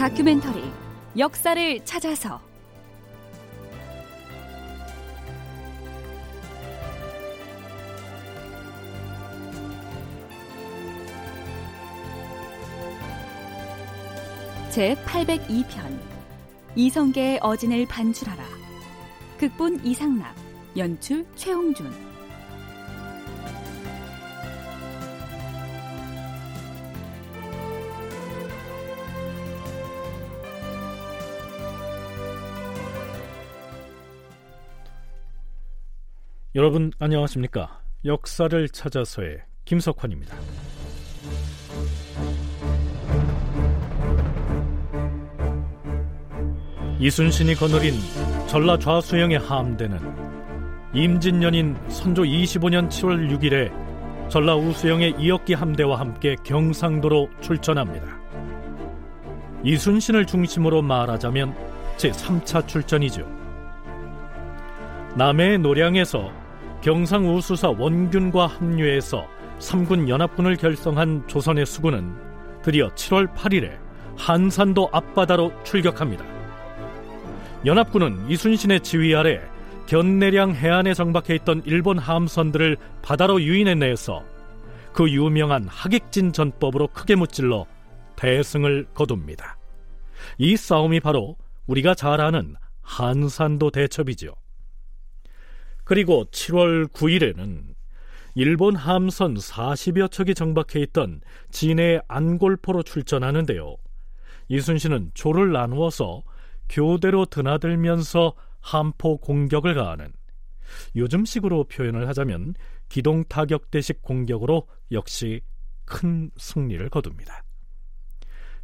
다큐멘터리 0.00 0.62
역사를 1.18 1.84
찾아서. 1.84 2.40
제 14.70 14.94
802편 15.04 15.66
이성계의 16.76 17.40
어진을 17.42 17.84
반출하라. 17.84 18.42
극본 19.36 19.84
이상락 19.84 20.34
연출 20.78 21.26
최홍준 21.36 22.09
여러분 36.60 36.92
안녕하십니까? 36.98 37.80
역사를 38.04 38.68
찾아서의 38.68 39.38
김석환입니다. 39.64 40.36
이순신이 46.98 47.54
거느린 47.54 47.94
전라 48.46 48.78
좌수영의 48.78 49.38
함대는 49.38 49.98
임진년인 50.92 51.78
선조 51.88 52.24
25년 52.24 52.90
7월 52.90 53.30
6일에 53.38 54.28
전라 54.28 54.54
우수영의 54.54 55.14
이역기 55.18 55.54
함대와 55.54 55.98
함께 55.98 56.36
경상도로 56.44 57.30
출전합니다. 57.40 58.20
이순신을 59.64 60.26
중심으로 60.26 60.82
말하자면 60.82 61.56
제3차 61.96 62.68
출전이죠. 62.68 63.26
남해의 65.16 65.58
노량에서 65.60 66.39
경상우수사 66.82 67.70
원균과 67.70 68.46
합류해서 68.46 69.26
3군 69.58 70.08
연합군을 70.08 70.56
결성한 70.56 71.28
조선의 71.28 71.66
수군은 71.66 72.14
드디어 72.62 72.88
7월 72.88 73.34
8일에 73.34 73.78
한산도 74.16 74.88
앞바다로 74.92 75.52
출격합니다. 75.62 76.24
연합군은 77.66 78.30
이순신의 78.30 78.80
지휘 78.80 79.14
아래 79.14 79.40
견내량 79.86 80.54
해안에 80.54 80.94
정박해 80.94 81.34
있던 81.36 81.62
일본 81.66 81.98
함선들을 81.98 82.76
바다로 83.02 83.42
유인해내서 83.42 84.24
그 84.92 85.10
유명한 85.10 85.66
하객진 85.68 86.32
전법으로 86.32 86.88
크게 86.88 87.14
무찔러 87.16 87.66
대승을 88.16 88.86
거둡니다. 88.94 89.58
이 90.38 90.56
싸움이 90.56 91.00
바로 91.00 91.36
우리가 91.66 91.94
잘 91.94 92.20
아는 92.20 92.54
한산도 92.82 93.70
대첩이죠. 93.70 94.34
그리고 95.90 96.24
7월 96.26 96.86
9일에는 96.86 97.74
일본 98.36 98.76
함선 98.76 99.34
40여 99.34 100.08
척이 100.08 100.36
정박해 100.36 100.78
있던 100.84 101.20
진해 101.50 101.98
안골포로 102.06 102.84
출전하는데요. 102.84 103.76
이순신은 104.46 105.10
조를 105.14 105.50
나누어서 105.50 106.22
교대로 106.68 107.26
드나들면서 107.26 108.36
함포 108.60 109.16
공격을 109.18 109.74
가하는 109.74 110.12
요즘식으로 110.94 111.64
표현을 111.64 112.06
하자면 112.06 112.54
기동 112.88 113.24
타격 113.24 113.72
대식 113.72 114.00
공격으로 114.00 114.68
역시 114.92 115.40
큰 115.86 116.30
승리를 116.36 116.88
거둡니다. 116.88 117.42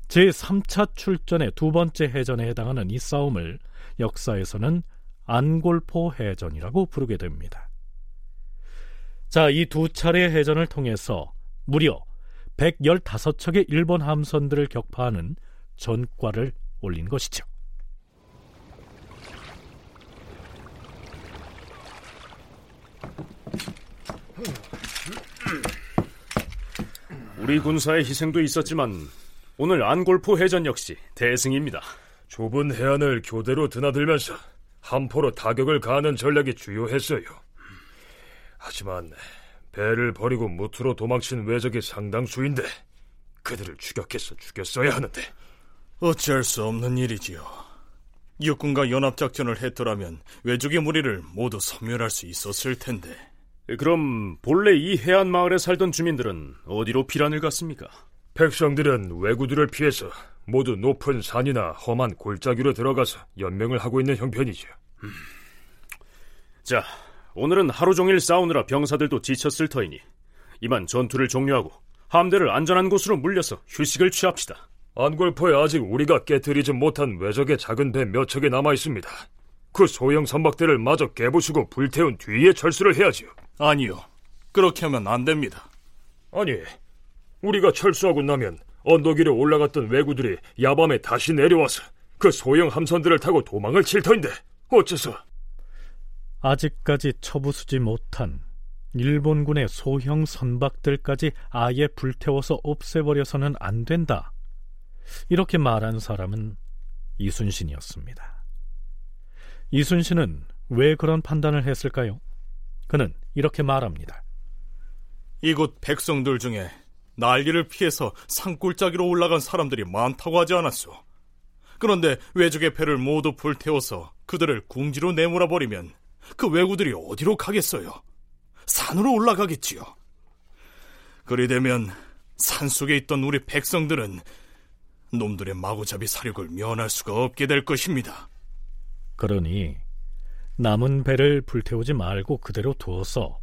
제3차 0.07 0.95
출전의 0.95 1.55
두 1.57 1.73
번째 1.73 2.05
해전에 2.05 2.47
해당하는 2.47 2.89
이 2.89 3.01
싸움을 3.01 3.59
역사에서는 3.99 4.85
안골포 5.27 6.15
해전이라고 6.19 6.87
부르게 6.87 7.17
됩니다. 7.17 7.69
자, 9.29 9.51
이 9.51 9.67
두 9.67 9.89
차례 9.89 10.31
해전을 10.31 10.67
통해서 10.67 11.33
무려 11.65 12.01
115척의 12.57 13.67
일본 13.69 14.01
함선들을 14.01 14.67
격파하는 14.69 15.37
전과를 15.77 16.53
올린 16.81 17.09
것이죠. 17.09 17.45
우리 27.39 27.59
군사의 27.59 28.05
희생도 28.05 28.41
있었지만 28.41 28.93
오늘 29.59 29.83
안골포 29.83 30.39
해전 30.39 30.67
역시 30.67 30.97
대승입니다. 31.15 31.81
좁은 32.29 32.75
해안을 32.75 33.23
교대로 33.25 33.69
드나들면서 33.69 34.35
함포로 34.87 35.33
타격을 35.33 35.81
가하는 35.81 36.17
전략이 36.17 36.55
주요했어요. 36.55 37.23
하지만 38.59 39.13
배를 39.73 40.13
버리고 40.13 40.49
무트로 40.49 40.95
도망친 40.95 41.45
왜적이 41.45 41.81
상당수인데 41.83 42.63
그들을 43.43 43.77
추격해서 43.79 44.37
죽였어야 44.37 44.95
하는데 44.95 45.23
어찌할 46.01 46.45
수 46.45 46.65
없는 46.65 46.99
일이지요. 46.99 47.45
육군과 48.41 48.91
연합작전을 48.91 49.63
했더라면 49.63 50.21
왜적의 50.45 50.81
무리를 50.81 51.23
모두 51.35 51.59
섬멸할 51.61 52.11
수 52.11 52.27
있었을 52.27 52.79
텐데 52.79 53.17
그럼 53.79 54.37
본래 54.43 54.77
이 54.77 54.97
해안 54.99 55.29
마을에 55.29 55.59
살던 55.59 55.93
주민들은 55.93 56.55
어디로 56.67 57.07
피란을 57.07 57.41
갔습니까? 57.41 57.89
백성들은 58.35 59.19
왜구들을 59.21 59.67
피해서 59.69 60.11
모두 60.47 60.77
높은 60.77 61.21
산이나 61.23 61.73
험한 61.73 62.15
골짜기로 62.17 62.73
들어가서 62.73 63.19
연명을 63.39 63.79
하고 63.79 64.01
있는 64.01 64.17
형편이죠. 64.17 64.69
음. 65.03 65.11
자, 66.63 66.85
오늘은 67.35 67.71
하루 67.71 67.95
종일 67.95 68.21
싸우느라 68.21 68.67
병사들도 68.67 69.21
지쳤을 69.23 69.69
터이니 69.69 70.01
이만 70.61 70.87
전투를 70.87 71.29
종료하고 71.29 71.71
함대를 72.09 72.51
안전한 72.51 72.89
곳으로 72.89 73.17
물려서 73.17 73.61
휴식을 73.67 74.11
취합시다. 74.11 74.69
안골포에 74.95 75.55
아직 75.55 75.79
우리가 75.81 76.25
깨뜨리지 76.25 76.73
못한 76.73 77.19
외적의 77.21 77.59
작은 77.59 77.93
배 77.93 78.05
몇 78.05 78.27
척이 78.29 78.49
남아 78.49 78.73
있습니다. 78.73 79.09
그 79.73 79.87
소형 79.87 80.25
선박대를 80.25 80.79
마저 80.79 81.09
깨부수고 81.09 81.69
불태운 81.69 82.17
뒤에 82.17 82.55
철수를 82.55 82.95
해야지요. 82.97 83.29
아니요. 83.59 84.01
그렇게 84.53 84.87
하면 84.87 85.07
안 85.07 85.25
됩니다. 85.27 85.69
아니, 86.33 86.53
우리가 87.43 87.73
철수하고 87.73 88.23
나면 88.23 88.59
언덕 88.87 89.19
위로 89.19 89.37
올라갔던 89.37 89.89
왜구들이 89.91 90.39
야밤에 90.63 90.99
다시 90.99 91.33
내려와서 91.33 91.83
그 92.19 92.31
소형 92.31 92.69
함선들을 92.69 93.19
타고 93.19 93.43
도망을 93.43 93.83
칠 93.83 94.01
터인데 94.01 94.29
어째서? 94.69 95.15
아직까지 96.41 97.15
처부수지 97.21 97.81
못한 97.81 98.41
일본군의 98.95 99.69
소형 99.69 100.25
선박들까지 100.25 101.33
아예 101.51 101.89
불태워서 101.89 102.61
없애버려서는 102.63 103.55
안 103.59 103.85
된다. 103.85 104.33
이렇게 105.29 105.59
말한 105.59 105.99
사람은 105.99 106.57
이순신이었습니다. 107.19 108.45
이순신은 109.73 110.45
왜 110.69 110.95
그런 110.95 111.23
판단을 111.23 111.65
했을까요? 111.65 112.21
그는 112.87 113.13
이렇게 113.35 113.63
말합니다. 113.63 114.23
이곳 115.43 115.81
백성들 115.81 116.39
중에 116.39 116.71
난리를 117.17 117.69
피해서 117.69 118.13
산골짜기로 118.29 119.07
올라간 119.07 119.41
사람들이 119.41 119.85
많다고 119.85 120.39
하지 120.39 120.55
않았소. 120.55 120.93
그런데 121.79 122.17
외적의 122.35 122.75
배를 122.75 122.97
모두 122.99 123.35
불태워서 123.37 124.13
그들을 124.27 124.63
궁지로 124.69 125.13
내몰아 125.13 125.49
버리면 125.49 125.93
그 126.37 126.49
왜구들이 126.49 126.93
어디로 126.95 127.37
가겠어요? 127.37 127.93
산으로 128.67 129.13
올라가겠지요. 129.13 129.83
그리 131.25 131.49
되면 131.49 131.91
산 132.37 132.69
속에 132.69 132.97
있던 132.97 133.25
우리 133.25 133.45
백성들은 133.45 134.21
놈들의 135.13 135.55
마구잡이 135.55 136.07
사륙을 136.07 136.49
면할 136.51 136.91
수가 136.91 137.15
없게 137.15 137.47
될 137.47 137.65
것입니다. 137.65 138.29
그러니 139.17 139.77
남은 140.57 141.05
배를 141.05 141.43
불태우지 141.43 141.95
말고 141.95 142.39
그대로 142.39 142.75
두어서 142.75 143.39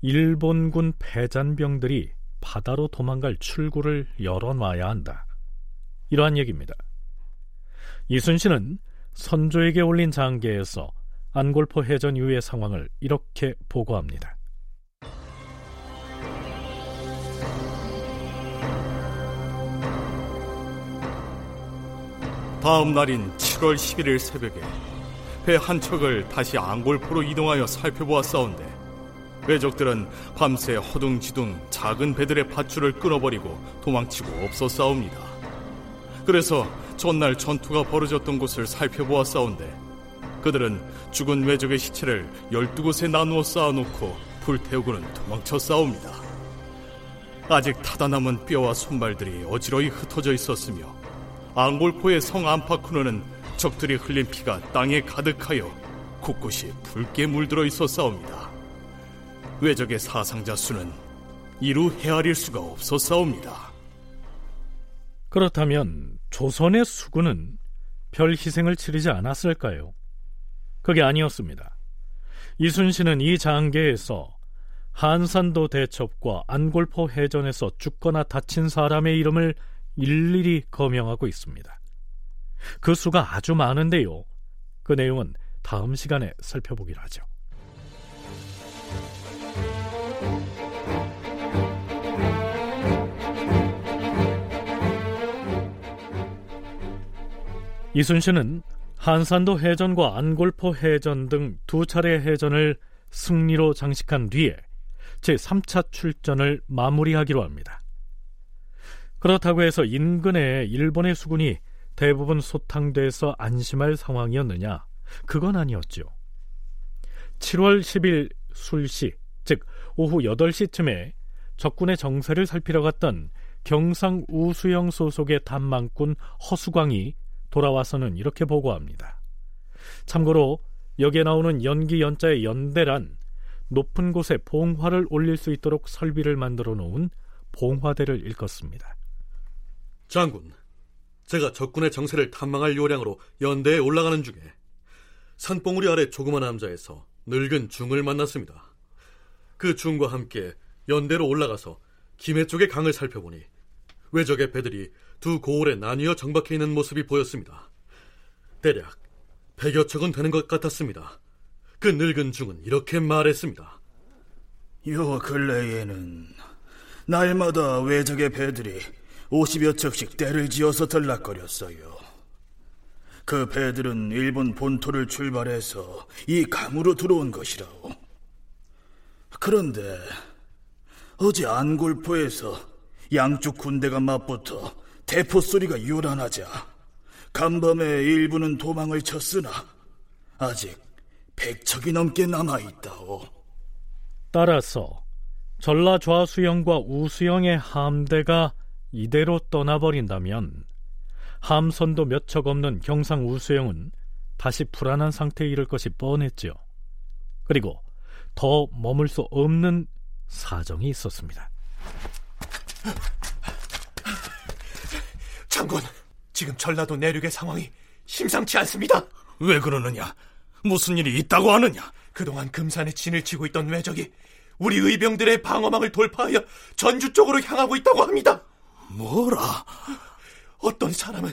일본군 0.00 0.94
패잔병들이 0.98 2.10
바다로 2.42 2.88
도망갈 2.88 3.36
출구를 3.38 4.06
열어놔야 4.22 4.86
한다. 4.86 5.26
이러한 6.10 6.36
얘기입니다. 6.36 6.74
이순신은 8.08 8.78
선조에게 9.14 9.80
올린 9.80 10.10
장계에서 10.10 10.90
안골포 11.32 11.84
해전 11.84 12.16
이후의 12.16 12.42
상황을 12.42 12.90
이렇게 13.00 13.54
보고합니다. 13.70 14.36
다음 22.62 22.94
날인 22.94 23.36
7월 23.36 23.74
11일 23.74 24.18
새벽에 24.18 24.60
배 25.44 25.56
한 25.56 25.80
척을 25.80 26.28
다시 26.28 26.56
앙골포로 26.56 27.22
이동하여 27.24 27.66
살펴보았사온데 27.66 28.71
외적들은 29.46 30.08
밤새 30.36 30.76
허둥지둥 30.76 31.60
작은 31.70 32.14
배들의 32.14 32.48
밧줄을 32.48 32.92
끊어버리고 32.92 33.58
도망치고 33.82 34.44
없었사옵니다. 34.44 35.18
그래서 36.24 36.66
전날 36.96 37.36
전투가 37.36 37.82
벌어졌던 37.82 38.38
곳을 38.38 38.66
살펴보았사온데 38.66 39.82
그들은 40.42 40.80
죽은 41.10 41.44
외적의 41.44 41.78
시체를 41.78 42.28
열두 42.52 42.82
곳에 42.82 43.08
나누어 43.08 43.42
쌓아놓고 43.42 44.16
불태우고는 44.44 45.14
도망쳐 45.14 45.58
싸웁니다. 45.58 46.12
아직 47.48 47.80
타다 47.82 48.08
남은 48.08 48.46
뼈와 48.46 48.74
손발들이 48.74 49.44
어지러이 49.48 49.88
흩어져 49.88 50.32
있었으며 50.32 50.86
앙골포의 51.54 52.20
성 52.20 52.48
안파쿠노는 52.48 53.22
적들이 53.56 53.96
흘린 53.96 54.26
피가 54.26 54.60
땅에 54.72 55.00
가득하여 55.02 55.70
곳곳이 56.20 56.72
붉게 56.84 57.26
물들어 57.26 57.64
있었사옵니다. 57.64 58.51
외적의 59.62 60.00
사상자 60.00 60.56
수는 60.56 60.92
이루 61.60 61.88
헤아릴 62.00 62.34
수가 62.34 62.58
없었사옵니다. 62.58 63.70
그렇다면 65.28 66.18
조선의 66.30 66.84
수군은 66.84 67.58
별 68.10 68.32
희생을 68.32 68.74
치르지 68.74 69.08
않았을까요? 69.10 69.94
그게 70.82 71.00
아니었습니다. 71.00 71.78
이순신은 72.58 73.20
이 73.20 73.38
장계에서 73.38 74.36
한산도 74.90 75.68
대첩과 75.68 76.42
안골포 76.48 77.10
해전에서 77.10 77.70
죽거나 77.78 78.24
다친 78.24 78.68
사람의 78.68 79.16
이름을 79.16 79.54
일일이 79.94 80.64
거명하고 80.72 81.28
있습니다. 81.28 81.80
그 82.80 82.96
수가 82.96 83.36
아주 83.36 83.54
많은데요. 83.54 84.24
그 84.82 84.94
내용은 84.94 85.34
다음 85.62 85.94
시간에 85.94 86.32
살펴보기로 86.40 87.00
하죠. 87.02 87.22
이순신은 97.94 98.62
한산도 98.96 99.60
해전과 99.60 100.16
안골포 100.16 100.76
해전 100.76 101.28
등 101.28 101.58
두 101.66 101.84
차례 101.84 102.20
해전을 102.20 102.76
승리로 103.10 103.74
장식한 103.74 104.30
뒤에 104.30 104.56
제3차 105.20 105.90
출전을 105.92 106.62
마무리하기로 106.66 107.42
합니다. 107.42 107.82
그렇다고 109.18 109.62
해서 109.62 109.84
인근에 109.84 110.64
일본의 110.64 111.14
수군이 111.14 111.58
대부분 111.94 112.40
소탕돼서 112.40 113.34
안심할 113.38 113.96
상황이었느냐? 113.96 114.84
그건 115.26 115.56
아니었죠. 115.56 116.04
7월 117.38 117.80
10일 117.80 118.32
술시, 118.54 119.12
즉 119.44 119.66
오후 119.96 120.18
8시쯤에 120.18 121.12
적군의 121.58 121.96
정세를 121.98 122.46
살피러 122.46 122.80
갔던 122.82 123.30
경상 123.64 124.24
우수영 124.28 124.90
소속의 124.90 125.40
단망꾼 125.44 126.16
허수광이 126.50 127.14
돌아와서는 127.52 128.16
이렇게 128.16 128.44
보고합니다. 128.44 129.20
참고로 130.06 130.58
여기에 130.98 131.22
나오는 131.22 131.62
연기 131.62 132.00
연자의 132.00 132.44
연대란 132.44 133.16
높은 133.68 134.12
곳에 134.12 134.38
봉화를 134.44 135.06
올릴 135.10 135.36
수 135.36 135.52
있도록 135.52 135.88
설비를 135.88 136.36
만들어 136.36 136.74
놓은 136.74 137.10
봉화대를 137.52 138.20
일컫습니다. 138.26 138.96
장군, 140.08 140.52
제가 141.26 141.52
적군의 141.52 141.90
정세를 141.90 142.30
탐망할 142.30 142.76
요량으로 142.76 143.20
연대에 143.40 143.78
올라가는 143.78 144.22
중에 144.22 144.36
산봉우리 145.36 145.88
아래 145.88 146.10
조그만 146.10 146.40
남자에서 146.40 147.06
늙은 147.26 147.68
중을 147.68 148.02
만났습니다. 148.02 148.74
그 149.56 149.76
중과 149.76 150.08
함께 150.08 150.52
연대로 150.88 151.26
올라가서 151.26 151.78
김해 152.16 152.46
쪽의 152.46 152.68
강을 152.68 152.92
살펴보니 152.92 153.42
외적의 154.12 154.52
배들이 154.52 154.90
두 155.22 155.40
고을에 155.40 155.76
나뉘어 155.76 156.16
정박해 156.16 156.56
있는 156.56 156.74
모습이 156.74 157.06
보였습니다. 157.06 157.70
대략 158.60 158.98
100여 159.56 159.88
척은 159.88 160.10
되는 160.10 160.32
것 160.32 160.48
같았습니다. 160.48 161.20
그 161.78 161.88
늙은 161.88 162.32
중은 162.32 162.62
이렇게 162.64 162.98
말했습니다. 162.98 163.80
요 164.88 165.18
근래에는 165.20 166.26
날마다 167.06 167.80
외적의 167.82 168.30
배들이 168.30 168.80
50여 169.30 169.78
척씩 169.78 170.16
때를 170.16 170.50
지어서 170.50 170.88
들락거렸어요. 170.88 171.96
그 173.24 173.48
배들은 173.48 174.10
일본 174.10 174.56
본토를 174.56 175.06
출발해서 175.06 176.08
이 176.26 176.44
강으로 176.46 176.96
들어온 176.96 177.30
것이라오. 177.30 177.90
그런데 179.38 180.00
어제 181.18 181.46
안골포에서 181.46 182.60
양쪽 183.14 183.56
군대가 183.56 184.00
맞붙어 184.00 184.81
대포 185.12 185.42
소리가 185.42 185.86
요란하자 185.86 186.46
간밤에 187.34 187.84
일부는 187.84 188.56
도망을 188.56 189.02
쳤으나 189.02 189.50
아직 190.38 190.80
백척이 191.36 191.92
넘게 191.92 192.24
남아 192.26 192.60
있다오. 192.60 193.20
따라서 194.30 195.04
전라 195.60 195.98
좌수영과 195.98 196.78
우수영의 196.78 197.58
함대가 197.58 198.54
이대로 198.90 199.38
떠나버린다면 199.50 200.64
함선도 201.40 202.06
몇 202.06 202.26
척 202.26 202.46
없는 202.46 202.80
경상 202.80 203.28
우수영은 203.28 203.92
다시 204.38 204.64
불안한 204.64 205.10
상태에 205.10 205.46
이를 205.46 205.66
것이 205.66 205.90
뻔했죠. 205.90 206.54
그리고 207.44 207.82
더 208.34 208.66
머물 208.72 209.08
수 209.08 209.20
없는 209.30 209.86
사정이 210.28 210.88
있었습니다. 210.88 211.50
장군, 215.62 215.80
지금 216.32 216.56
전라도 216.56 216.96
내륙의 216.96 217.30
상황이 217.30 217.70
심상치 218.06 218.58
않습니다. 218.58 219.04
왜 219.38 219.60
그러느냐? 219.60 220.14
무슨 220.64 220.98
일이 220.98 221.16
있다고 221.18 221.52
하느냐? 221.52 221.92
그동안 222.12 222.50
금산에 222.50 222.90
진을 222.90 223.22
치고 223.22 223.46
있던 223.46 223.68
외적이 223.68 224.10
우리 224.58 224.78
의병들의 224.78 225.42
방어망을 225.42 225.92
돌파하여 225.92 226.42
전주 226.74 227.12
쪽으로 227.12 227.40
향하고 227.40 227.76
있다고 227.76 228.02
합니다. 228.02 228.42
뭐라? 228.88 229.64
어떤 230.58 230.92
사람은 230.92 231.32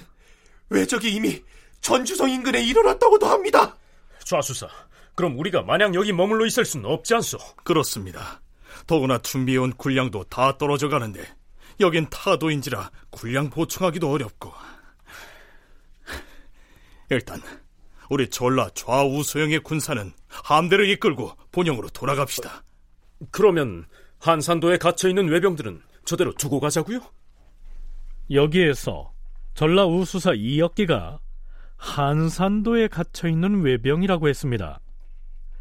외적이 0.70 1.16
이미 1.16 1.44
전주성 1.82 2.30
인근에 2.30 2.64
이르렀다고도 2.64 3.26
합니다. 3.26 3.76
좌수사, 4.26 4.68
그럼 5.16 5.40
우리가 5.40 5.64
마냥 5.64 5.96
여기 5.96 6.14
머물러 6.14 6.46
있을 6.46 6.66
수는 6.66 6.86
없지 6.86 7.16
않소? 7.16 7.38
그렇습니다. 7.64 8.42
더구나 8.86 9.18
준비해온 9.20 9.74
군량도 9.74 10.26
다 10.26 10.58
떨어져 10.58 10.88
가는데 10.88 11.28
여긴 11.80 12.10
타도인지라 12.10 12.92
군량 13.10 13.50
보충하기도 13.50 14.12
어렵고 14.12 14.52
일단 17.10 17.42
우리 18.10 18.30
전라 18.30 18.70
좌우 18.74 19.24
소영의 19.24 19.60
군사는 19.60 20.12
함대를 20.28 20.90
이끌고 20.90 21.32
본영으로 21.52 21.90
돌아갑시다. 21.90 22.64
그러면 23.32 23.86
한산도에 24.20 24.78
갇혀 24.78 25.10
있는 25.10 25.28
외병들은 25.28 25.82
저대로 26.06 26.34
두고 26.34 26.60
가자고요? 26.60 27.02
여기에서 28.32 29.14
전라 29.54 29.86
우수사 29.86 30.34
이역기가 30.34 31.20
한산도에 31.78 32.88
갇혀 32.88 33.28
있는 33.28 33.62
외병이라고 33.62 34.28
했습니다. 34.28 34.80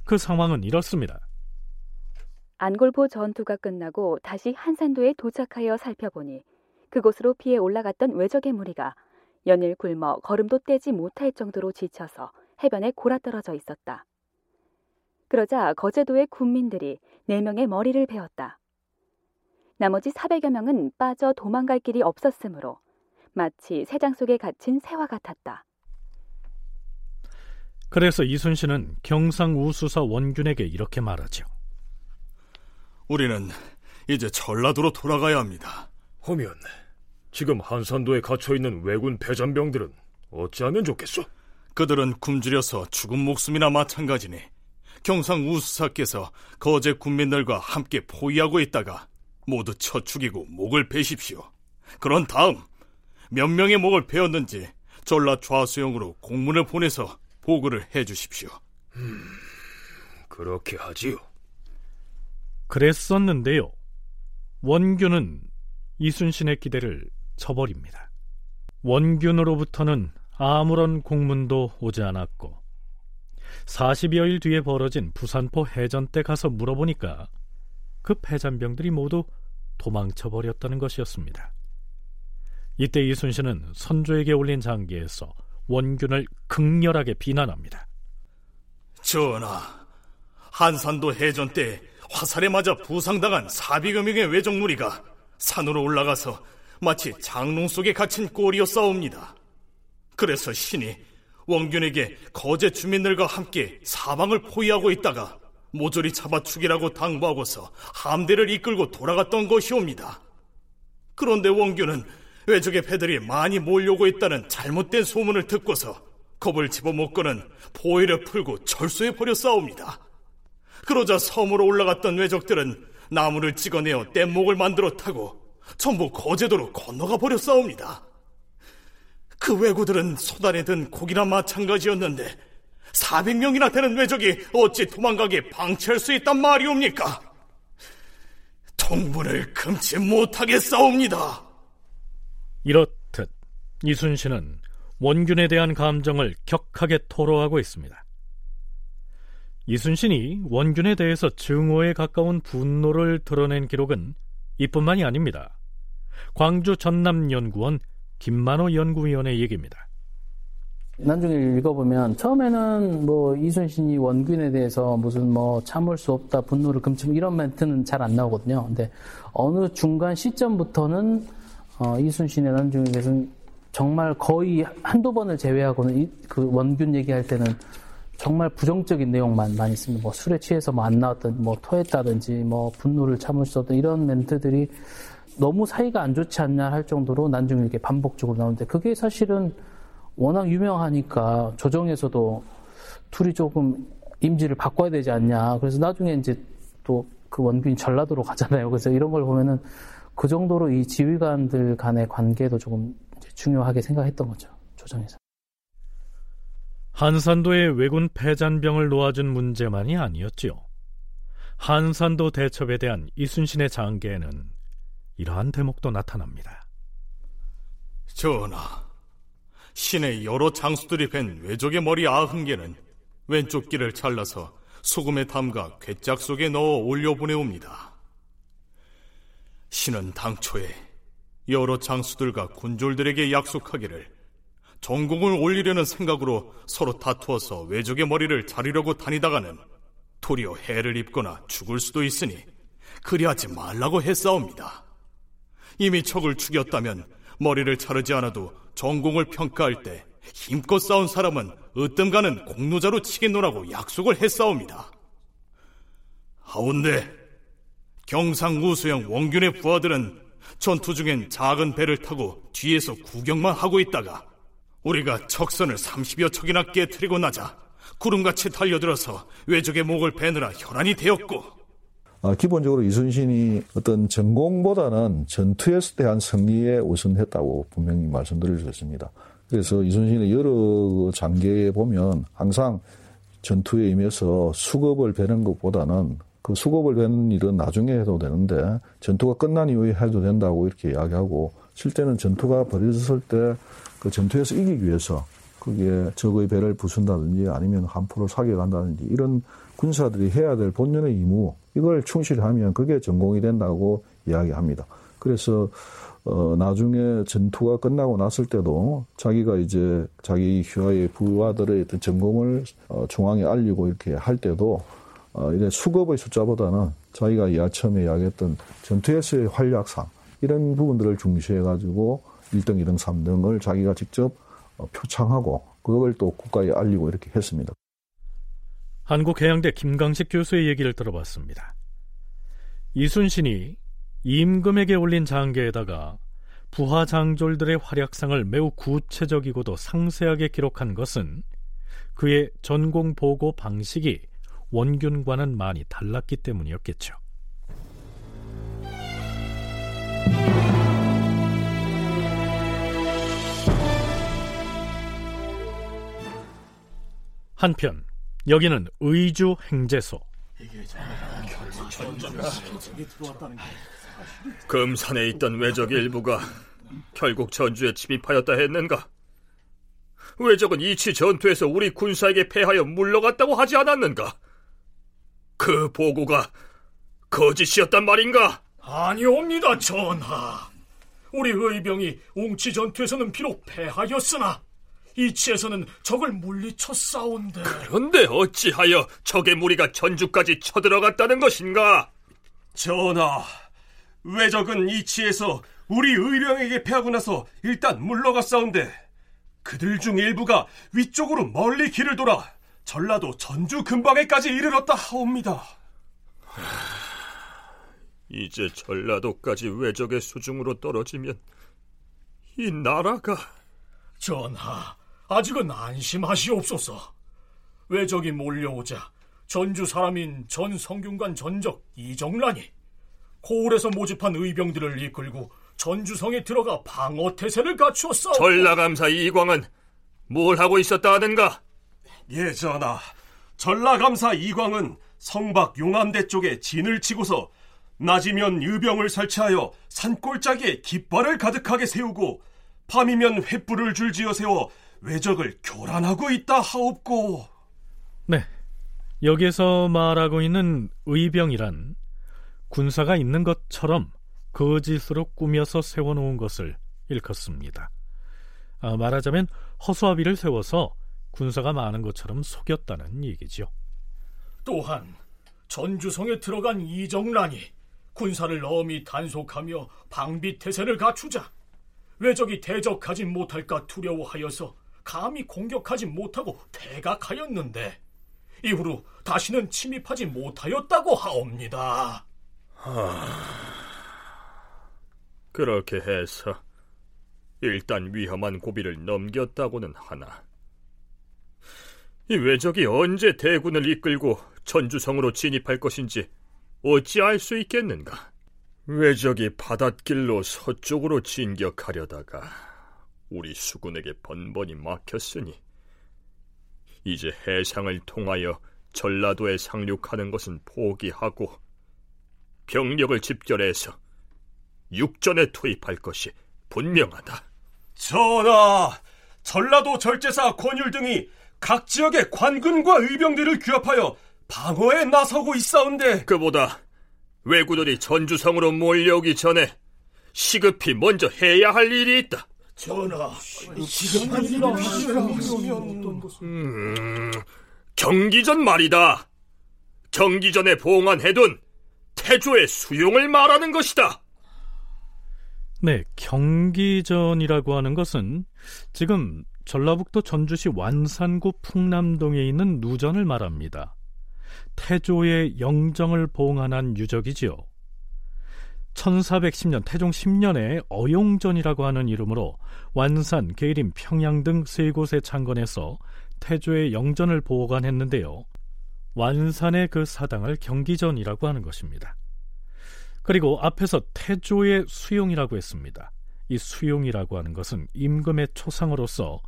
그 0.04 0.18
상황은 0.18 0.64
이렇습니다. 0.64 1.20
안골포 2.60 3.06
전투가 3.06 3.56
끝나고 3.56 4.18
다시 4.20 4.52
한산도에 4.56 5.14
도착하여 5.16 5.76
살펴보니 5.76 6.42
그곳으로 6.90 7.34
피해 7.34 7.56
올라갔던 7.56 8.16
외적의 8.16 8.52
무리가 8.52 8.96
연일 9.46 9.76
굶어 9.76 10.16
걸음도 10.24 10.58
떼지 10.58 10.90
못할 10.90 11.30
정도로 11.30 11.70
지쳐서 11.70 12.32
해변에 12.62 12.92
골아떨어져 12.96 13.54
있었다. 13.54 14.04
그러자 15.28 15.72
거제도의 15.74 16.26
군민들이 16.26 16.98
네 17.26 17.40
명의 17.40 17.68
머리를 17.68 18.04
베었다. 18.06 18.58
나머지 19.76 20.10
400여 20.10 20.50
명은 20.50 20.90
빠져 20.98 21.32
도망갈 21.32 21.78
길이 21.78 22.02
없었으므로 22.02 22.80
마치 23.34 23.84
새장 23.84 24.14
속에 24.14 24.36
갇힌 24.36 24.80
새와 24.80 25.06
같았다. 25.06 25.64
그래서 27.88 28.24
이순신은 28.24 28.96
경상우수사 29.04 30.02
원균에게 30.02 30.64
이렇게 30.64 31.00
말하죠. 31.00 31.46
우리는 33.08 33.48
이제 34.06 34.28
전라도로 34.30 34.92
돌아가야 34.92 35.38
합니다. 35.38 35.90
허면 36.26 36.54
지금 37.32 37.60
한산도에 37.60 38.20
갇혀 38.20 38.54
있는 38.54 38.82
왜군 38.82 39.18
패전병들은 39.18 39.92
어찌하면 40.30 40.84
좋겠소? 40.84 41.24
그들은 41.74 42.14
굶주려서 42.20 42.86
죽은 42.90 43.18
목숨이나 43.18 43.70
마찬가지니 43.70 44.38
경상 45.02 45.48
우수사께서 45.48 46.30
거제 46.58 46.94
군민들과 46.94 47.58
함께 47.58 48.04
포위하고 48.06 48.60
있다가 48.60 49.06
모두 49.46 49.74
쳐 49.74 50.00
죽이고 50.00 50.46
목을 50.46 50.88
베십시오. 50.88 51.42
그런 52.00 52.26
다음 52.26 52.60
몇 53.30 53.46
명의 53.46 53.78
목을 53.78 54.06
베었는지 54.06 54.68
전라 55.04 55.40
좌수영으로 55.40 56.16
공문을 56.20 56.66
보내서 56.66 57.18
보고를 57.40 57.86
해주십시오. 57.94 58.50
음, 58.96 59.24
그렇게 60.28 60.76
하지요. 60.76 61.27
그랬었는데요. 62.68 63.72
원규는 64.60 65.42
이순신의 65.98 66.56
기대를 66.60 67.08
저버립니다. 67.36 68.10
원균으로부터는 68.82 70.12
아무런 70.36 71.02
공문도 71.02 71.72
오지 71.80 72.02
않았고 72.02 72.56
40여일 73.66 74.40
뒤에 74.40 74.60
벌어진 74.60 75.10
부산포 75.12 75.66
해전 75.66 76.06
때 76.08 76.22
가서 76.22 76.48
물어보니까 76.48 77.28
그 78.02 78.14
패잔병들이 78.14 78.90
모두 78.90 79.24
도망쳐 79.78 80.30
버렸다는 80.30 80.78
것이었습니다. 80.78 81.52
이때 82.76 83.02
이순신은 83.02 83.72
선조에게 83.74 84.32
올린 84.32 84.60
장기에서 84.60 85.32
원균을 85.66 86.26
극렬하게 86.46 87.14
비난합니다. 87.14 87.86
전하, 89.02 89.60
한산도 90.52 91.14
해전 91.14 91.52
때 91.52 91.80
화살에 92.10 92.48
맞아 92.48 92.74
부상당한 92.74 93.46
400여 93.46 94.02
명의 94.02 94.26
외적 94.26 94.54
무리가 94.54 95.02
산으로 95.38 95.82
올라가서 95.82 96.42
마치 96.80 97.12
장롱 97.20 97.68
속에 97.68 97.92
갇힌 97.92 98.28
꼴이어 98.28 98.64
싸웁니다. 98.64 99.34
그래서 100.16 100.52
신이 100.52 100.96
원균에게 101.46 102.16
거제 102.32 102.70
주민들과 102.70 103.26
함께 103.26 103.80
사방을 103.82 104.42
포위하고 104.42 104.90
있다가 104.90 105.38
모조리 105.70 106.12
잡아 106.12 106.42
죽이라고 106.42 106.92
당부하고서 106.94 107.70
함대를 107.94 108.50
이끌고 108.50 108.90
돌아갔던 108.90 109.48
것이옵니다. 109.48 110.20
그런데 111.14 111.48
원균은 111.48 112.04
외적의 112.46 112.82
패들이 112.82 113.20
많이 113.20 113.58
몰려오고 113.58 114.06
있다는 114.06 114.48
잘못된 114.48 115.04
소문을 115.04 115.46
듣고서 115.46 116.02
겁을 116.40 116.70
집어먹고는 116.70 117.42
포위를 117.74 118.24
풀고 118.24 118.64
철수해 118.64 119.14
버려 119.14 119.34
싸웁니다. 119.34 120.07
그러자 120.88 121.18
섬으로 121.18 121.66
올라갔던 121.66 122.16
외적들은 122.16 122.82
나무를 123.10 123.54
찍어내어 123.54 124.06
뗏목을 124.14 124.56
만들어 124.56 124.90
타고 124.92 125.38
전부 125.76 126.10
거제도로 126.10 126.72
건너가 126.72 127.18
버려 127.18 127.36
싸웁니다. 127.36 128.02
그 129.38 129.54
왜구들은 129.54 130.16
소단에 130.16 130.64
든 130.64 130.90
고기나 130.90 131.26
마찬가지였는데 131.26 132.34
400명이나 132.92 133.70
되는 133.70 133.98
외적이 133.98 134.38
어찌 134.54 134.86
도망가게 134.86 135.50
방치할 135.50 135.98
수 135.98 136.14
있단 136.14 136.40
말이옵니까? 136.40 137.20
통분을 138.78 139.52
금치 139.52 139.98
못하게 139.98 140.58
싸웁니다. 140.58 141.44
이렇듯 142.64 143.30
이순신은 143.84 144.62
원균에 145.00 145.48
대한 145.48 145.74
감정을 145.74 146.34
격하게 146.46 147.00
토로하고 147.10 147.58
있습니다. 147.58 148.04
이순신이 149.70 150.44
원균에 150.48 150.94
대해서 150.94 151.28
증오에 151.28 151.92
가까운 151.92 152.40
분노를 152.40 153.18
드러낸 153.18 153.68
기록은 153.68 154.14
이뿐만이 154.56 155.04
아닙니다. 155.04 155.58
광주 156.34 156.74
전남연구원 156.74 157.78
김만호 158.18 158.72
연구위원의 158.72 159.38
얘기입니다. 159.40 159.86
난중에 160.96 161.58
읽어보면 161.58 162.16
처음에는 162.16 163.04
뭐 163.04 163.36
이순신이 163.36 163.98
원균에 163.98 164.50
대해서 164.50 164.96
무슨 164.96 165.30
뭐 165.30 165.62
참을 165.62 165.98
수 165.98 166.12
없다 166.12 166.40
분노를 166.40 166.80
금치 166.80 167.06
이런 167.08 167.36
멘트는 167.36 167.84
잘 167.84 168.00
안 168.00 168.16
나오거든요. 168.16 168.64
근데 168.68 168.90
어느 169.32 169.68
중간 169.74 170.14
시점부터는 170.14 171.26
어, 171.78 172.00
이순신의 172.00 172.52
난중에게서는 172.52 173.30
정말 173.72 174.14
거의 174.14 174.64
한두 174.82 175.12
번을 175.12 175.36
제외하고는 175.36 175.98
이, 175.98 176.10
그 176.26 176.50
원균 176.50 176.94
얘기할 176.94 177.22
때는 177.26 177.46
정말 178.18 178.50
부정적인 178.50 179.10
내용만 179.10 179.56
많이 179.56 179.74
씁니다. 179.74 180.02
뭐 180.02 180.12
술에 180.12 180.38
취해서 180.38 180.70
뭐 180.70 180.84
안 180.84 180.98
나왔던 180.98 181.42
뭐 181.42 181.56
토했다든지 181.62 182.44
뭐 182.44 182.70
분노를 182.76 183.18
참을 183.18 183.46
수 183.46 183.60
없던 183.60 183.76
이런 183.76 184.06
멘트들이 184.06 184.68
너무 185.38 185.64
사이가 185.64 186.02
안 186.02 186.12
좋지 186.14 186.42
않냐 186.42 186.70
할 186.70 186.84
정도로 186.84 187.28
난중에 187.28 187.62
이렇게 187.62 187.78
반복적으로 187.78 188.36
나오는데 188.36 188.66
그게 188.66 188.94
사실은 188.94 189.54
워낙 190.16 190.48
유명하니까 190.50 191.54
조정에서도 191.56 192.42
둘이 193.10 193.32
조금 193.32 193.86
임지를 194.20 194.56
바꿔야 194.56 194.90
되지 194.90 195.10
않냐. 195.10 195.58
그래서 195.60 195.78
나중에 195.78 196.12
이제 196.12 196.38
또 196.84 197.06
그 197.28 197.42
원균이 197.42 197.76
전라도로 197.76 198.22
가잖아요. 198.22 198.70
그래서 198.70 198.90
이런 198.90 199.10
걸 199.10 199.24
보면은 199.24 199.58
그 200.14 200.26
정도로 200.28 200.70
이 200.70 200.86
지휘관들 200.86 201.76
간의 201.76 202.08
관계도 202.08 202.58
조금 202.58 202.94
중요하게 203.34 203.82
생각했던 203.82 204.28
거죠. 204.28 204.50
조정에서. 204.76 205.17
한산도의 206.98 207.78
왜군 207.78 208.08
패잔병을 208.12 208.88
놓아준 208.88 209.32
문제만이 209.32 209.96
아니었지요. 209.96 210.60
한산도 211.56 212.32
대첩에 212.32 212.76
대한 212.76 213.08
이순신의 213.14 213.70
장계에는 213.70 214.50
이러한 215.16 215.52
대목도 215.52 215.92
나타납니다. 215.92 216.66
전하, 218.08 218.84
신의 219.74 220.24
여러 220.24 220.52
장수들이 220.52 221.08
뵌 221.08 221.42
외족의 221.42 221.82
머리 221.82 222.08
아흔 222.08 222.44
개는 222.44 222.74
왼쪽 223.28 223.68
귀를 223.68 223.94
잘라서 223.94 224.58
소금에 224.82 225.28
담가 225.28 225.78
괴짝 225.78 226.20
속에 226.20 226.48
넣어 226.48 226.78
올려 226.78 227.14
보내옵니다. 227.14 227.94
신은 229.70 230.14
당초에 230.14 230.74
여러 231.48 231.78
장수들과 231.78 232.48
군졸들에게 232.48 233.30
약속하기를 233.30 234.17
전공을 234.80 235.32
올리려는 235.32 235.84
생각으로 235.84 236.54
서로 236.66 236.98
다투어서 236.98 237.62
외족의 237.62 238.06
머리를 238.06 238.46
자르려고 238.46 238.94
다니다가는 238.94 239.58
도리어 240.20 240.56
해를 240.56 240.96
입거나 240.96 241.42
죽을 241.48 241.80
수도 241.80 242.02
있으니 242.02 242.36
그리하지 243.02 243.48
말라고 243.48 244.02
했사옵니다. 244.02 244.84
이미 245.78 246.02
적을 246.02 246.34
죽였다면 246.34 247.06
머리를 247.38 247.76
자르지 247.76 248.12
않아도 248.14 248.52
전공을 248.74 249.26
평가할 249.26 249.82
때 249.82 250.04
힘껏 250.34 250.78
싸운 250.78 251.06
사람은 251.06 251.52
으뜸가는 251.76 252.44
공로자로 252.44 253.00
치겠노라고 253.02 253.70
약속을 253.70 254.20
했사옵니다. 254.20 254.90
하운데 256.40 257.08
경상 258.06 258.64
우수영 258.64 259.12
원균의 259.12 259.60
부하들은 259.60 260.20
전투 260.58 260.94
중엔 260.94 261.30
작은 261.30 261.74
배를 261.74 261.98
타고 261.98 262.42
뒤에서 262.52 262.94
구경만 262.94 263.54
하고 263.54 263.80
있다가 263.80 264.24
우리가 264.88 265.26
척선을 265.26 265.76
30여 265.76 266.32
척이나 266.32 266.62
깨뜨리고 266.72 267.18
나자 267.18 267.56
구름같이 267.98 268.48
달려들어서 268.50 269.26
외적의 269.46 269.82
목을 269.82 270.12
베느라 270.12 270.50
혈안이 270.50 270.94
되었고 270.94 271.58
아, 272.22 272.34
기본적으로 272.34 272.82
이순신이 272.82 273.62
어떤 273.76 274.08
전공보다는 274.08 275.26
전투에서 275.28 275.94
대한 275.94 276.18
승리에 276.18 276.78
우선했다고 276.78 277.66
분명히 277.70 278.08
말씀드릴 278.08 278.58
수 278.58 278.66
있습니다. 278.66 279.08
그래서 279.48 279.82
이순신의 279.82 280.32
여러 280.32 281.10
장계에 281.14 281.70
보면 281.70 282.24
항상 282.32 282.80
전투에 283.42 283.90
임해서 283.90 284.52
수급을 284.52 285.12
베는 285.12 285.44
것보다는 285.44 286.18
그 286.42 286.54
수급을 286.54 286.96
베는 286.96 287.30
일은 287.30 287.56
나중에 287.56 287.92
해도 287.92 288.18
되는데 288.18 288.80
전투가 289.00 289.34
끝난 289.34 289.68
이후에 289.68 289.92
해도 289.92 290.20
된다고 290.20 290.66
이렇게 290.66 290.90
이야기하고 290.90 291.52
실제는 291.78 292.18
전투가 292.18 292.64
벌어졌을 292.64 293.20
때 293.20 293.54
그 293.98 294.10
전투에서 294.10 294.54
이기기 294.54 294.86
위해서 294.86 295.26
거기에 295.60 296.10
적의 296.14 296.48
배를 296.48 296.74
부순다든지 296.74 297.48
아니면 297.48 297.84
한포를 297.84 298.28
사격한다든지 298.28 299.04
이런 299.10 299.42
군사들이 299.76 300.30
해야 300.30 300.56
될 300.56 300.70
본연의 300.70 301.14
임무 301.14 301.54
이걸 301.74 302.02
충실히 302.04 302.40
하면 302.40 302.72
그게 302.74 303.00
전공이 303.00 303.40
된다고 303.40 304.04
이야기합니다. 304.26 304.86
그래서 305.18 305.68
어, 306.24 306.54
나중에 306.58 307.24
전투가 307.24 307.78
끝나고 307.78 308.16
났을 308.16 308.46
때도 308.46 309.04
자기가 309.16 309.56
이제 309.56 310.06
자기 310.22 310.62
휘하의 310.62 311.08
부하들의 311.08 311.86
전공을 312.00 312.64
어, 312.88 313.06
중앙에 313.08 313.44
알리고 313.44 313.88
이렇게 313.88 314.14
할 314.14 314.36
때도 314.36 314.80
어, 315.32 315.52
이래 315.52 315.70
수급의 315.70 316.18
숫자보다는 316.18 316.90
자기가 317.12 317.56
야첨에 317.56 318.04
이야기했던 318.04 318.56
전투에서의 318.82 319.48
활약상 319.48 320.06
이런 320.40 320.76
부분들을 320.76 321.16
중시해가지고 321.16 322.22
1등, 322.52 322.82
2등, 322.84 322.98
3등을 322.98 323.60
자기가 323.60 323.94
직접 323.94 324.32
어, 324.76 324.86
표창하고 324.92 325.64
그걸 325.82 326.14
또 326.14 326.30
국가에 326.30 326.70
알리고 326.70 327.08
이렇게 327.08 327.30
했습니다. 327.34 327.72
한국해양대 329.04 329.72
김강식 329.72 330.28
교수의 330.30 330.68
얘기를 330.68 330.92
들어봤습니다. 330.92 331.74
이순신이 332.94 333.76
임금에게 334.22 334.94
올린 334.94 335.24
장계에다가 335.24 336.18
부하 336.70 337.06
장졸들의 337.06 337.78
활약상을 337.82 338.44
매우 338.44 338.70
구체적이고도 338.70 339.76
상세하게 339.76 340.48
기록한 340.48 340.94
것은 340.94 341.42
그의 342.14 342.50
전공 342.62 343.14
보고 343.14 343.52
방식이 343.52 344.20
원균과는 344.70 345.56
많이 345.56 345.84
달랐기 345.88 346.36
때문이었겠죠. 346.36 347.14
한편 357.58 358.04
여기는 358.46 358.86
의주 359.00 359.56
행제소. 359.72 360.20
금산에 364.68 365.28
있던 365.30 365.58
외적 365.58 365.90
일부가 365.90 366.38
결국 367.14 367.50
전주에 367.50 367.92
침입하였다 367.94 368.52
했는가? 368.52 369.08
왜적은 370.38 370.80
이치 370.80 371.12
전투에서 371.12 371.66
우리 371.66 371.90
군사에게 371.90 372.48
패하여 372.48 372.84
물러갔다고 372.84 373.56
하지 373.56 373.76
않았는가? 373.76 374.38
그 375.56 375.90
보고가 375.90 376.52
거짓이었단 377.28 378.04
말인가? 378.04 378.62
아니옵니다, 378.80 379.76
전하. 379.80 380.70
우리 381.32 381.50
의병이 381.50 382.20
웅치 382.36 382.72
전투에서는 382.72 383.32
비록 383.32 383.64
패하였으나 383.66 384.62
이치에서는 385.18 385.84
적을 386.04 386.32
물리쳐 386.32 386.94
싸운데 386.94 387.60
그런데 387.62 388.24
어찌하여 388.30 389.08
적의 389.24 389.56
무리가 389.56 389.90
전주까지 389.90 390.60
쳐들어갔다는 390.60 391.40
것인가? 391.40 392.12
전하, 392.74 393.42
왜적은 394.22 394.88
이치에서 394.88 395.60
우리 395.88 396.12
의병에게 396.12 396.84
패하고 396.84 397.10
나서 397.10 397.46
일단 397.64 398.00
물러가 398.00 398.40
싸운데 398.40 398.92
그들 399.64 399.98
중 399.98 400.18
일부가 400.18 400.66
위쪽으로 400.92 401.48
멀리 401.48 401.90
길을 401.90 402.14
돌아 402.14 402.44
전라도 402.84 403.36
전주 403.36 403.82
근방에까지 403.82 404.50
이르렀다 404.50 404.94
하옵니다. 404.94 405.62
이제 408.28 408.68
전라도까지 408.72 409.68
왜적의 409.68 410.20
수중으로 410.20 410.74
떨어지면 410.80 411.38
이 412.56 412.70
나라가 412.70 413.36
전하, 414.18 414.96
아직은 415.28 415.70
안심하시옵소서. 415.70 417.14
왜적이 417.90 418.32
몰려오자 418.32 419.10
전주 419.46 419.86
사람인 419.86 420.46
전 420.48 420.76
성균관 420.76 421.34
전적 421.34 421.84
이정란이 421.96 422.70
고을에서 423.42 423.90
모집한 423.90 424.34
의병들을 424.36 425.02
이끌고 425.02 425.50
전주성에 425.76 426.44
들어가 426.44 426.82
방어 426.82 427.34
태세를 427.36 427.76
갖추었어. 427.76 428.32
전라감사 428.32 429.08
이광은 429.08 429.64
뭘 430.26 430.58
하고 430.58 430.78
있었다 430.78 431.14
하는가? 431.14 431.62
예, 432.30 432.52
전하. 432.52 432.98
전라감사 433.56 434.34
이광은 434.34 434.96
성박 435.18 435.78
용암대 435.78 436.26
쪽에 436.26 436.60
진을 436.60 437.00
치고서 437.00 437.50
낮이면 437.98 438.62
의병을 438.62 439.08
설치하여 439.08 439.72
산골짜기에 439.88 440.80
깃발을 440.82 441.38
가득하게 441.38 441.86
세우고 441.86 442.40
밤이면 442.86 443.42
횃불을 443.42 443.94
줄지어 443.94 444.32
세워 444.32 444.70
외적을 445.00 445.58
교란하고 445.62 446.30
있다 446.30 446.60
하옵고. 446.60 447.46
네. 448.26 448.44
여기에서 449.22 449.88
말하고 449.88 450.42
있는 450.42 450.88
의병이란 451.06 451.96
군사가 452.68 453.16
있는 453.16 453.42
것처럼 453.44 454.12
거짓으로 454.52 455.26
꾸며서 455.34 455.82
세워놓은 455.82 456.36
것을 456.36 456.76
일컫습니다. 457.08 457.90
아, 458.80 458.96
말하자면 458.96 459.48
허수아비를 459.86 460.36
세워서 460.36 460.94
군사가 461.30 461.72
많은 461.72 462.02
것처럼 462.02 462.42
속였다는 462.42 463.24
얘기죠. 463.24 463.66
또한 464.64 465.14
전주성에 465.68 466.40
들어간 466.40 466.80
이정란이 466.80 467.60
군사를 468.12 468.64
엄히 468.64 469.04
단속하며 469.04 469.88
방비 470.10 470.58
태세를 470.58 470.96
갖추자 470.96 471.50
왜적이 472.18 472.60
대적하지 472.60 473.24
못할까 473.24 473.86
두려워하여서 473.86 474.74
감히 475.08 475.42
공격하지 475.46 476.04
못하고 476.04 476.60
퇴각하였는데 476.70 477.98
이후로 478.62 479.06
다시는 479.24 479.70
침입하지 479.70 480.26
못하였다고 480.26 481.14
하옵니다. 481.14 482.26
하... 482.74 483.26
그렇게 485.50 485.96
해서 485.96 486.62
일단 487.62 488.14
위험한 488.14 488.58
고비를 488.58 489.02
넘겼다고는 489.06 489.94
하나. 489.96 490.44
이 492.28 492.36
왜적이 492.36 492.84
언제 492.84 493.34
대군을 493.34 493.88
이끌고 493.88 494.38
전주성으로 494.66 495.32
진입할 495.32 495.80
것인지 495.80 496.28
어찌 496.82 497.22
알 497.22 497.38
수 497.38 497.56
있겠는가? 497.56 498.30
왜적이 498.84 499.56
바닷길로 499.56 500.42
서쪽으로 500.42 501.22
진격하려다가 501.22 502.67
우리 503.30 503.54
수군에게 503.54 504.12
번번이 504.22 504.74
막혔으니 504.74 505.60
이제 507.04 507.32
해상을 507.46 508.00
통하여 508.06 508.58
전라도에 508.92 509.58
상륙하는 509.58 510.30
것은 510.30 510.60
포기하고 510.64 511.58
병력을 512.66 513.18
집결해서 513.20 513.98
육전에 514.92 515.52
투입할 515.52 515.96
것이 515.96 516.30
분명하다. 516.68 517.44
전하, 517.94 519.00
전라도 519.42 519.98
절제사 519.98 520.56
권율 520.56 520.90
등이 520.90 521.28
각 521.60 521.86
지역의 521.86 522.30
관군과 522.30 522.98
의병들을 522.98 523.58
규합하여 523.58 524.16
방어에 524.46 525.04
나서고 525.06 525.54
있사온데 525.56 526.24
그보다 526.24 526.80
왜구들이 527.44 527.98
전주성으로 527.98 528.72
몰려오기 528.72 529.34
전에 529.34 529.74
시급히 530.32 530.94
먼저 530.94 531.28
해야 531.28 531.72
할 531.72 531.90
일이 531.90 532.20
있다. 532.20 532.46
전하, 532.78 533.32
지금 533.88 534.30
할 534.32 534.44
일이 534.44 534.60
음, 536.42 537.32
경기전 537.96 538.62
말이다. 538.62 539.28
경기전에 540.12 540.76
봉안해둔 540.76 541.58
태조의 542.14 542.68
수용을 542.68 543.28
말하는 543.28 543.72
것이다. 543.72 544.22
네, 545.82 546.04
경기전이라고 546.14 547.74
하는 547.74 547.94
것은 547.94 548.44
지금 548.92 549.42
전라북도 549.64 550.22
전주시 550.22 550.70
완산구 550.74 551.54
풍남동에 551.62 552.46
있는 552.46 552.78
누전을 552.80 553.24
말합니다. 553.24 553.96
태조의 554.76 555.58
영정을 555.58 556.28
봉안한 556.28 556.96
유적이지요. 556.96 557.56
1410년 558.98 559.84
태종 559.84 560.10
10년에 560.10 560.84
어용전이라고 560.88 561.84
하는 561.86 562.08
이름으로 562.08 562.58
완산, 562.94 563.54
계림, 563.54 563.92
평양 563.94 564.42
등 564.42 564.64
세 564.66 564.90
곳의 564.90 565.22
창건에서 565.22 565.98
태조의 566.40 566.92
영전을 566.92 567.40
보관했는데요. 567.40 568.44
완산의 569.14 569.88
그 569.88 570.04
사당을 570.04 570.56
경기전이라고 570.60 571.46
하는 571.46 571.62
것입니다. 571.62 572.16
그리고 573.22 573.58
앞에서 573.60 574.00
태조의 574.14 574.86
수용이라고 574.88 575.56
했습니다. 575.56 576.10
이 576.48 576.58
수용이라고 576.58 577.36
하는 577.38 577.52
것은 577.52 577.88
임금의 577.92 578.48
초상으로서 578.54 579.40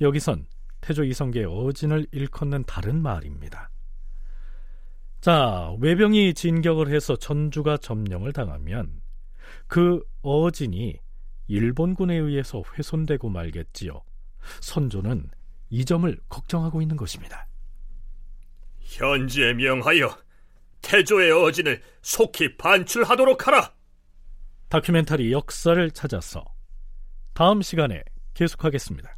여기선 0.00 0.46
태조 0.80 1.04
이성계의 1.04 1.46
어진을 1.46 2.06
일컫는 2.12 2.64
다른 2.64 3.02
말입니다. 3.02 3.70
자, 5.24 5.74
외병이 5.80 6.34
진격을 6.34 6.92
해서 6.92 7.16
전주가 7.16 7.78
점령을 7.78 8.34
당하면 8.34 9.00
그 9.66 10.04
어진이 10.20 10.98
일본군에 11.46 12.14
의해서 12.14 12.62
훼손되고 12.76 13.30
말겠지요. 13.30 14.02
선조는 14.60 15.30
이 15.70 15.86
점을 15.86 16.14
걱정하고 16.28 16.82
있는 16.82 16.98
것입니다. 16.98 17.48
현지에 18.80 19.54
명하여 19.54 20.14
태조의 20.82 21.32
어진을 21.32 21.80
속히 22.02 22.58
반출하도록 22.58 23.46
하라. 23.46 23.72
다큐멘터리 24.68 25.32
역사를 25.32 25.90
찾아서 25.92 26.44
다음 27.32 27.62
시간에 27.62 28.04
계속하겠습니다. 28.34 29.16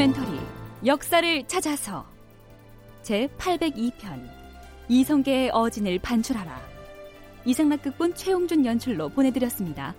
다큐멘터리 0.00 0.40
역사를 0.86 1.46
찾아서 1.46 2.06
제 3.02 3.28
802편 3.36 4.26
이성계의 4.88 5.50
어진을 5.50 5.98
반출하라 5.98 6.58
이상락 7.44 7.82
극본 7.82 8.14
최용준 8.14 8.64
연출로 8.64 9.10
보내드렸습니다. 9.10 9.94